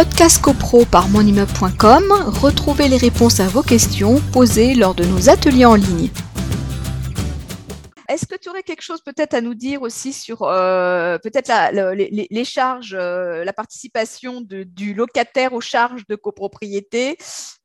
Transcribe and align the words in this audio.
Podcast 0.00 0.40
CoPro 0.40 0.86
par 0.86 1.10
monimmeuble.com, 1.10 2.04
retrouvez 2.40 2.88
les 2.88 2.96
réponses 2.96 3.38
à 3.38 3.48
vos 3.48 3.60
questions 3.60 4.18
posées 4.32 4.74
lors 4.74 4.94
de 4.94 5.04
nos 5.04 5.28
ateliers 5.28 5.66
en 5.66 5.74
ligne. 5.74 6.08
Est-ce 8.08 8.24
que 8.24 8.34
tu 8.36 8.48
aurais 8.48 8.62
quelque 8.62 8.80
chose 8.80 9.02
peut-être 9.02 9.34
à 9.34 9.42
nous 9.42 9.52
dire 9.52 9.82
aussi 9.82 10.14
sur 10.14 10.44
euh, 10.44 11.18
peut-être 11.18 11.52
les, 11.74 12.44
charges, 12.46 12.96
euh, 12.98 13.44
la 13.44 13.52
participation 13.52 14.40
du 14.40 14.94
locataire 14.94 15.52
aux 15.52 15.60
charges 15.60 16.06
de 16.08 16.16
copropriété, 16.16 17.18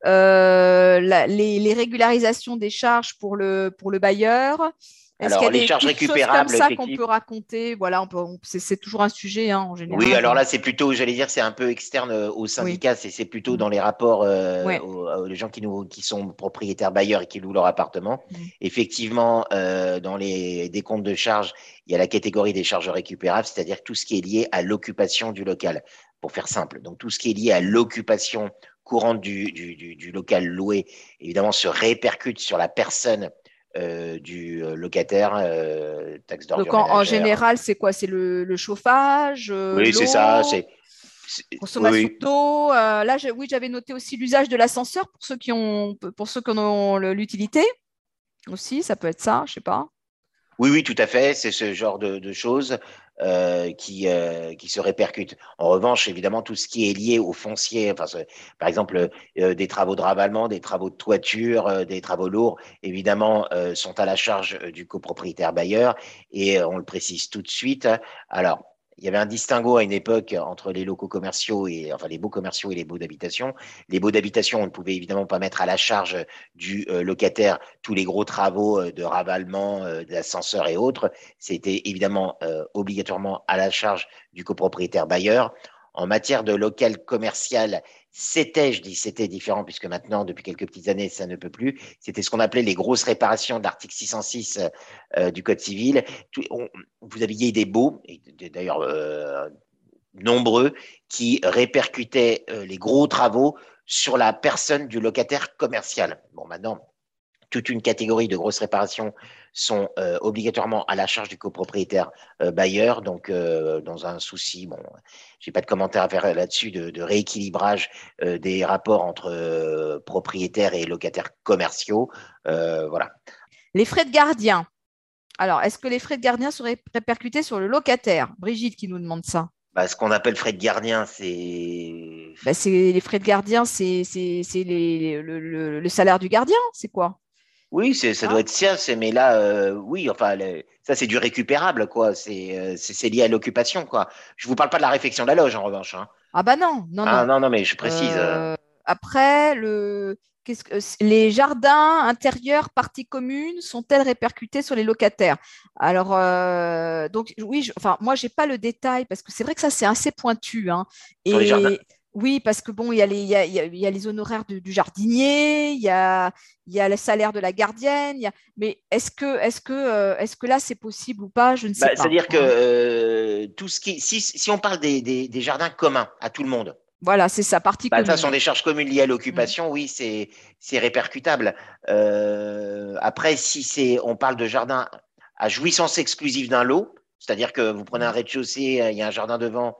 euh, 0.04 1.00
les, 1.00 1.72
régularisations 1.72 2.58
des 2.58 2.68
charges 2.68 3.16
pour 3.18 3.36
le, 3.36 3.74
pour 3.78 3.90
le 3.90 3.98
bailleur 3.98 4.72
alors, 5.18 5.50
les 5.50 5.66
charges 5.66 5.86
récupérables. 5.86 6.50
C'est 6.50 6.58
ça 6.58 6.74
qu'on 6.74 6.94
peut 6.94 7.04
raconter? 7.04 7.74
Voilà, 7.74 8.06
c'est 8.42 8.76
toujours 8.76 9.02
un 9.02 9.08
sujet 9.08 9.50
hein, 9.50 9.60
en 9.60 9.74
général. 9.74 10.04
Oui, 10.04 10.14
alors 10.14 10.34
là, 10.34 10.44
c'est 10.44 10.58
plutôt, 10.58 10.92
j'allais 10.92 11.14
dire, 11.14 11.30
c'est 11.30 11.40
un 11.40 11.52
peu 11.52 11.70
externe 11.70 12.10
euh, 12.10 12.30
au 12.30 12.46
syndicat. 12.46 12.94
C'est 12.94 13.24
plutôt 13.24 13.54
mm. 13.54 13.56
dans 13.56 13.68
les 13.68 13.80
rapports 13.80 14.22
euh, 14.24 14.78
aux, 14.78 15.34
gens 15.34 15.48
qui, 15.48 15.62
nous, 15.62 15.86
qui 15.86 16.02
sont 16.02 16.28
propriétaires 16.28 16.92
bailleurs 16.92 17.22
et 17.22 17.26
qui 17.26 17.40
louent 17.40 17.54
leur 17.54 17.66
appartement. 17.66 18.22
Mm. 18.30 18.36
Effectivement, 18.60 19.46
euh, 19.52 20.00
dans 20.00 20.16
les 20.16 20.68
décomptes 20.68 21.04
de 21.04 21.14
charges, 21.14 21.54
il 21.86 21.92
y 21.92 21.94
a 21.94 21.98
la 21.98 22.08
catégorie 22.08 22.52
des 22.52 22.64
charges 22.64 22.88
récupérables, 22.88 23.46
c'est-à-dire 23.46 23.82
tout 23.82 23.94
ce 23.94 24.04
qui 24.04 24.18
est 24.18 24.22
lié 24.22 24.48
à 24.52 24.62
l'occupation 24.62 25.32
du 25.32 25.44
local. 25.44 25.82
Pour 26.22 26.32
faire 26.32 26.48
simple, 26.48 26.80
donc 26.80 26.98
tout 26.98 27.10
ce 27.10 27.18
qui 27.18 27.30
est 27.30 27.34
lié 27.34 27.52
à 27.52 27.60
l'occupation 27.60 28.50
courante 28.84 29.20
du, 29.20 29.52
du, 29.52 29.76
du, 29.76 30.12
local 30.12 30.46
loué, 30.46 30.86
évidemment, 31.20 31.52
se 31.52 31.68
répercute 31.68 32.38
sur 32.38 32.56
la 32.56 32.68
personne 32.68 33.30
euh, 33.76 34.18
du 34.18 34.64
euh, 34.64 34.74
locataire, 34.74 35.34
euh, 35.36 36.16
taxe 36.26 36.46
d'ordure. 36.46 36.72
Donc 36.72 36.74
en, 36.74 37.04
général, 37.04 37.58
c'est 37.58 37.74
quoi? 37.74 37.92
C'est 37.92 38.06
le, 38.06 38.56
chauffage 38.56 39.50
Oui, 39.50 39.92
c'est 39.92 40.06
ça. 40.06 40.42
C'est 40.42 40.66
consommation 41.58 42.08
d'eau. 42.20 42.72
là, 42.72 43.16
oui, 43.36 43.46
j'avais 43.50 43.68
noté 43.68 43.92
aussi 43.92 44.16
l'usage 44.16 44.48
de 44.48 44.56
l'ascenseur 44.56 45.08
pour 45.08 45.22
ceux 45.22 45.36
qui 45.36 45.52
ont, 45.52 45.96
pour 46.16 46.28
ceux 46.28 46.40
qui 46.40 46.50
en 46.50 46.58
ont 46.58 46.98
l'utilité 46.98 47.62
aussi. 48.48 48.82
Ça 48.82 48.96
peut 48.96 49.08
être 49.08 49.20
ça, 49.20 49.44
je 49.46 49.54
sais 49.54 49.60
pas. 49.60 49.88
Oui, 50.58 50.70
oui, 50.70 50.82
tout 50.82 50.94
à 50.98 51.06
fait. 51.06 51.34
C'est 51.34 51.52
ce 51.52 51.74
genre 51.74 51.98
de, 51.98 52.32
choses 52.32 52.78
euh, 53.20 53.72
qui, 53.72 54.08
euh, 54.08 54.54
qui 54.54 54.68
se 54.68 54.80
répercutent. 54.80 55.36
En 55.58 55.68
revanche, 55.68 56.08
évidemment, 56.08 56.42
tout 56.42 56.54
ce 56.54 56.66
qui 56.66 56.90
est 56.90 56.94
lié 56.94 57.18
au 57.18 57.32
foncier, 57.32 57.92
enfin, 57.92 58.06
par 58.58 58.68
exemple, 58.68 59.10
euh, 59.38 59.54
des 59.54 59.66
travaux 59.68 59.96
de 59.96 60.02
ravalement, 60.02 60.48
des 60.48 60.60
travaux 60.60 60.88
de 60.88 60.94
toiture, 60.94 61.84
des 61.84 62.00
travaux 62.00 62.28
lourds, 62.28 62.58
évidemment, 62.82 63.46
sont 63.74 63.98
à 64.00 64.06
la 64.06 64.16
charge 64.16 64.58
du 64.72 64.86
copropriétaire 64.86 65.52
bailleur. 65.52 65.94
Et 66.32 66.62
on 66.62 66.78
le 66.78 66.84
précise 66.84 67.28
tout 67.28 67.42
de 67.42 67.50
suite. 67.50 67.88
Alors, 68.30 68.75
il 68.98 69.04
y 69.04 69.08
avait 69.08 69.18
un 69.18 69.26
distinguo 69.26 69.76
à 69.76 69.82
une 69.82 69.92
époque 69.92 70.34
entre 70.38 70.72
les 70.72 70.84
locaux 70.84 71.08
commerciaux 71.08 71.68
et 71.68 71.92
enfin 71.92 72.08
les 72.08 72.18
beaux 72.18 72.30
commerciaux 72.30 72.70
et 72.70 72.74
les 72.74 72.84
baux 72.84 72.96
d'habitation. 72.96 73.54
Les 73.90 74.00
baux 74.00 74.10
d'habitation, 74.10 74.62
on 74.62 74.64
ne 74.64 74.70
pouvait 74.70 74.94
évidemment 74.94 75.26
pas 75.26 75.38
mettre 75.38 75.60
à 75.60 75.66
la 75.66 75.76
charge 75.76 76.16
du 76.54 76.86
euh, 76.88 77.02
locataire 77.02 77.58
tous 77.82 77.92
les 77.92 78.04
gros 78.04 78.24
travaux 78.24 78.80
euh, 78.80 78.92
de 78.92 79.02
ravalement, 79.02 79.82
euh, 79.84 80.04
d'ascenseur 80.04 80.66
et 80.68 80.78
autres. 80.78 81.12
C'était 81.38 81.82
évidemment 81.84 82.38
obligatoirement 82.74 83.44
à 83.48 83.56
la 83.56 83.70
charge 83.70 84.08
du 84.32 84.44
copropriétaire 84.44 85.06
bailleur. 85.06 85.52
En 85.94 86.06
matière 86.06 86.44
de 86.44 86.54
local 86.54 87.04
commercial, 87.04 87.82
c'était, 88.18 88.72
je 88.72 88.80
dis 88.80 88.94
c'était 88.94 89.28
différent 89.28 89.62
puisque 89.62 89.84
maintenant, 89.84 90.24
depuis 90.24 90.42
quelques 90.42 90.66
petites 90.66 90.88
années, 90.88 91.10
ça 91.10 91.26
ne 91.26 91.36
peut 91.36 91.50
plus. 91.50 91.78
C'était 92.00 92.22
ce 92.22 92.30
qu'on 92.30 92.40
appelait 92.40 92.62
les 92.62 92.72
grosses 92.72 93.02
réparations 93.02 93.58
de 93.58 93.64
l'article 93.64 93.94
606 93.94 94.58
euh, 95.18 95.30
du 95.30 95.42
Code 95.42 95.60
civil. 95.60 96.02
vous 97.02 97.22
aviez 97.22 97.52
des 97.52 97.66
baux, 97.66 98.02
d'ailleurs 98.54 98.80
euh, 98.80 99.50
nombreux, 100.14 100.72
qui 101.10 101.42
répercutaient 101.44 102.46
euh, 102.48 102.64
les 102.64 102.78
gros 102.78 103.06
travaux 103.06 103.58
sur 103.84 104.16
la 104.16 104.32
personne 104.32 104.88
du 104.88 104.98
locataire 104.98 105.54
commercial. 105.58 106.22
Bon, 106.32 106.46
maintenant, 106.46 106.88
toute 107.50 107.68
une 107.68 107.82
catégorie 107.82 108.28
de 108.28 108.36
grosses 108.36 108.58
réparations 108.58 109.12
sont 109.52 109.88
euh, 109.98 110.18
obligatoirement 110.20 110.84
à 110.84 110.94
la 110.94 111.06
charge 111.06 111.28
du 111.28 111.38
copropriétaire 111.38 112.10
euh, 112.42 112.50
bailleur. 112.50 113.02
Donc, 113.02 113.30
euh, 113.30 113.80
dans 113.80 114.06
un 114.06 114.18
souci, 114.18 114.66
bon, 114.66 114.78
j'ai 115.40 115.50
pas 115.52 115.62
de 115.62 115.66
commentaire 115.66 116.02
à 116.02 116.08
faire 116.08 116.34
là-dessus, 116.34 116.70
de, 116.70 117.02
rééquilibrage 117.02 117.90
des 118.22 118.64
rapports 118.64 119.02
entre 119.02 120.02
propriétaires 120.04 120.74
et 120.74 120.84
locataires 120.84 121.30
commerciaux. 121.42 122.10
voilà. 122.44 123.10
Les 123.74 123.84
frais 123.84 124.04
de 124.04 124.10
gardien. 124.10 124.66
Alors, 125.38 125.62
est-ce 125.62 125.78
que 125.78 125.88
les 125.88 125.98
frais 125.98 126.16
de 126.16 126.22
gardien 126.22 126.50
seraient 126.50 126.82
répercutés 126.94 127.42
sur 127.42 127.60
le 127.60 127.66
locataire? 127.66 128.32
Brigitte 128.38 128.76
qui 128.76 128.88
nous 128.88 128.98
demande 128.98 129.24
ça. 129.24 129.50
Bah, 129.74 129.86
ce 129.86 129.94
qu'on 129.94 130.10
appelle 130.10 130.36
frais 130.36 130.54
de 130.54 130.58
gardien, 130.58 131.04
c'est. 131.04 131.92
Bah, 132.46 132.52
les 132.64 133.00
frais 133.00 133.18
de 133.18 133.24
gardien, 133.24 133.66
c'est 133.66 134.04
le, 134.14 135.80
le, 135.80 135.88
salaire 135.90 136.18
du 136.18 136.30
gardien, 136.30 136.56
c'est 136.72 136.88
quoi? 136.88 137.20
Oui, 137.72 137.94
ça 137.94 138.08
ah. 138.22 138.26
doit 138.28 138.40
être 138.40 138.48
ça, 138.48 138.76
mais 138.96 139.10
là, 139.10 139.38
euh, 139.38 139.72
oui, 139.72 140.08
enfin, 140.08 140.36
ça 140.82 140.94
c'est 140.94 141.06
du 141.06 141.18
récupérable, 141.18 141.88
quoi. 141.88 142.12
Euh, 142.28 142.74
c'est 142.76 143.08
lié 143.08 143.22
à 143.22 143.28
l'occupation, 143.28 143.84
quoi. 143.84 144.08
Je 144.36 144.46
vous 144.46 144.54
parle 144.54 144.70
pas 144.70 144.76
de 144.76 144.82
la 144.82 144.90
réfection 144.90 145.24
de 145.24 145.28
la 145.28 145.34
loge, 145.34 145.56
en 145.56 145.64
revanche. 145.64 145.94
Hein. 145.94 146.08
Ah 146.32 146.42
bah 146.42 146.56
non, 146.56 146.86
non, 146.90 147.04
ah, 147.06 147.24
non. 147.26 147.40
non, 147.40 147.50
mais 147.50 147.64
je 147.64 147.76
précise. 147.76 148.12
Euh, 148.14 148.54
après, 148.84 149.56
le, 149.56 150.16
que, 150.44 150.52
les 151.00 151.32
jardins 151.32 152.06
intérieurs, 152.06 152.70
parties 152.70 153.06
communes, 153.06 153.60
sont-elles 153.60 154.02
répercutées 154.02 154.62
sur 154.62 154.76
les 154.76 154.84
locataires? 154.84 155.36
Alors, 155.74 156.10
donc 157.10 157.34
oui, 157.42 157.70
enfin, 157.76 157.96
moi 158.00 158.14
j'ai 158.14 158.28
pas 158.28 158.46
le 158.46 158.58
détail 158.58 159.06
parce 159.06 159.22
que 159.22 159.32
c'est 159.32 159.42
vrai 159.42 159.56
que 159.56 159.60
ça 159.60 159.70
c'est 159.70 159.86
assez 159.86 160.12
pointu. 160.12 160.70
Hein, 160.70 160.86
sur 161.26 161.38
les 161.40 161.46
jardins 161.46 161.76
oui, 162.16 162.40
parce 162.40 162.62
que 162.62 162.72
bon, 162.72 162.92
il 162.92 162.96
y 162.96 163.02
a 163.02 163.06
les, 163.06 163.20
il 163.20 163.28
y 163.28 163.36
a, 163.36 163.44
il 163.44 163.76
y 163.76 163.86
a 163.86 163.90
les 163.90 164.06
honoraires 164.06 164.46
du, 164.46 164.72
jardinier, 164.72 165.72
il 165.72 165.82
y 165.82 165.90
a, 165.90 166.32
il 166.66 166.72
y 166.72 166.80
a 166.80 166.88
le 166.88 166.96
salaire 166.96 167.30
de 167.30 167.40
la 167.40 167.52
gardienne. 167.52 168.30
mais 168.56 168.78
est-ce 168.90 169.10
que, 169.10 169.38
est-ce 169.38 169.60
que, 169.60 169.74
euh, 169.74 170.16
est-ce 170.16 170.34
que 170.34 170.46
là 170.46 170.58
c'est 170.58 170.76
possible 170.76 171.24
ou 171.24 171.28
pas? 171.28 171.56
Je 171.56 171.68
ne 171.68 171.74
sais 171.74 171.82
bah, 171.82 171.88
pas. 171.94 171.96
C'est-à-dire 171.96 172.26
que 172.26 172.38
euh, 172.40 173.46
tout 173.48 173.68
ce 173.68 173.80
qui, 173.80 174.00
si, 174.00 174.22
si 174.22 174.50
on 174.50 174.56
parle 174.56 174.80
des, 174.80 175.02
des, 175.02 175.40
jardins 175.42 175.68
communs 175.68 176.08
à 176.22 176.30
tout 176.30 176.42
le 176.42 176.48
monde. 176.48 176.74
Voilà, 177.02 177.28
c'est 177.28 177.42
ça, 177.42 177.60
partie 177.60 177.90
bah, 177.90 177.98
De 177.98 178.04
toute 178.04 178.12
façon, 178.12 178.30
des 178.30 178.40
charges 178.40 178.62
communes 178.62 178.88
liées 178.88 179.02
à 179.02 179.06
l'occupation, 179.06 179.70
oui, 179.70 179.86
c'est, 179.86 180.30
répercutable. 180.78 181.54
Euh, 181.90 182.96
après, 183.02 183.36
si 183.36 183.62
c'est, 183.62 183.98
on 184.02 184.16
parle 184.16 184.36
de 184.36 184.46
jardin 184.46 184.88
à 185.36 185.50
jouissance 185.50 185.98
exclusive 185.98 186.48
d'un 186.48 186.64
lot, 186.64 186.94
c'est-à-dire 187.18 187.52
que 187.52 187.70
vous 187.70 187.84
prenez 187.84 188.06
un 188.06 188.10
rez-de-chaussée, 188.10 188.80
il 188.90 188.96
y 188.96 189.02
a 189.02 189.08
un 189.08 189.10
jardin 189.10 189.36
devant 189.36 189.76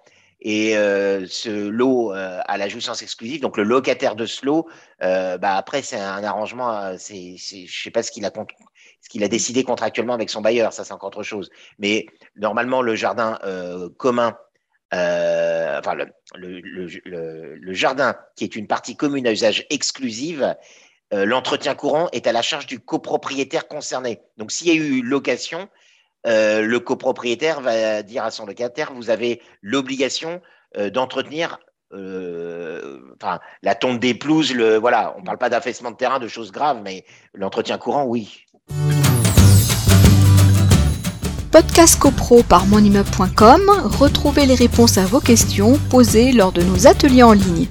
et 0.49 0.77
euh, 0.77 1.27
ce 1.27 1.51
lot 1.51 2.15
euh, 2.15 2.39
à 2.47 2.57
la 2.57 2.69
jouissance 2.69 3.03
exclusive, 3.03 3.41
donc 3.41 3.57
le 3.57 3.65
locataire 3.65 4.15
de 4.15 4.27
ce 4.27 4.47
lot, 4.47 4.69
euh, 5.03 5.37
bah 5.39 5.57
après 5.57 5.83
c'est 5.83 5.99
un 5.99 6.23
arrangement, 6.23 6.97
c'est, 6.99 7.35
c'est, 7.37 7.67
je 7.67 7.83
sais 7.83 7.91
pas 7.91 8.05
ce 8.05 8.13
qu'il 8.13 8.25
a 8.25 8.31
ce 9.01 9.09
qu'il 9.09 9.25
a 9.25 9.29
décidé 9.29 9.65
contractuellement 9.65 10.15
avec 10.15 10.31
son 10.31 10.43
bailleur, 10.43 10.73
ça 10.73 10.85
c'est 10.85 10.93
encore 10.93 11.09
autre 11.09 11.25
chose. 11.25 11.51
Mais 11.81 12.07
normalement 12.37 12.81
le 12.81 12.95
jardin 12.95 13.41
commun, 13.97 14.39
enfin 14.93 15.95
le, 15.95 16.13
le, 16.37 16.61
le, 17.05 17.57
le, 17.57 17.73
jardin 17.75 18.15
qui 18.37 18.45
est 18.45 18.55
une 18.55 18.69
partie 18.69 18.97
commune 18.97 19.27
à 19.27 19.33
usage 19.33 19.67
exclusif, 19.69 20.41
l'entretien 21.11 21.75
courant 21.75 22.09
est 22.13 22.29
à 22.29 22.33
la 22.33 22.43
charge 22.43 22.67
du 22.67 22.79
copropriétaire 22.79 23.67
concerné. 23.67 24.21
Donc 24.37 24.53
s'il 24.53 24.69
y 24.69 24.71
a 24.71 24.75
eu 24.75 25.03
location, 25.03 25.69
euh, 26.27 26.63
le 26.63 26.81
copropriétaire 26.81 27.61
va 27.61 28.03
dire 28.03 28.25
à 28.25 28.31
son 28.31 28.47
locataire, 28.47 28.93
vous 28.95 29.11
avez 29.11 29.41
l'obligation 29.63 30.41
euh, 30.77 30.91
d'entretenir 30.91 31.59
euh, 31.93 32.99
la 33.63 33.75
tonte 33.77 34.01
des 34.01 34.15
pelouses, 34.15 34.53
le, 34.53 34.77
voilà, 34.77 35.15
on 35.17 35.21
ne 35.21 35.25
parle 35.25 35.39
pas 35.39 35.49
d'affaissement 35.49 35.93
de 35.93 35.97
terrain, 35.97 36.19
de 36.19 36.27
choses 36.27 36.51
graves, 36.51 36.81
mais 36.83 37.05
l'entretien 37.33 37.79
courant, 37.79 38.05
oui. 38.05 38.45
Podcast 41.53 41.99
CoPro 41.99 42.43
par 42.43 42.67
monimmeuble.com, 42.67 43.71
retrouvez 43.99 44.47
les 44.47 44.57
réponses 44.57 44.99
à 44.99 45.07
vos 45.07 45.21
questions 45.21 45.79
posées 45.91 46.33
lors 46.33 46.53
de 46.53 46.63
nos 46.63 46.87
ateliers 46.87 47.23
en 47.23 47.33
ligne. 47.33 47.69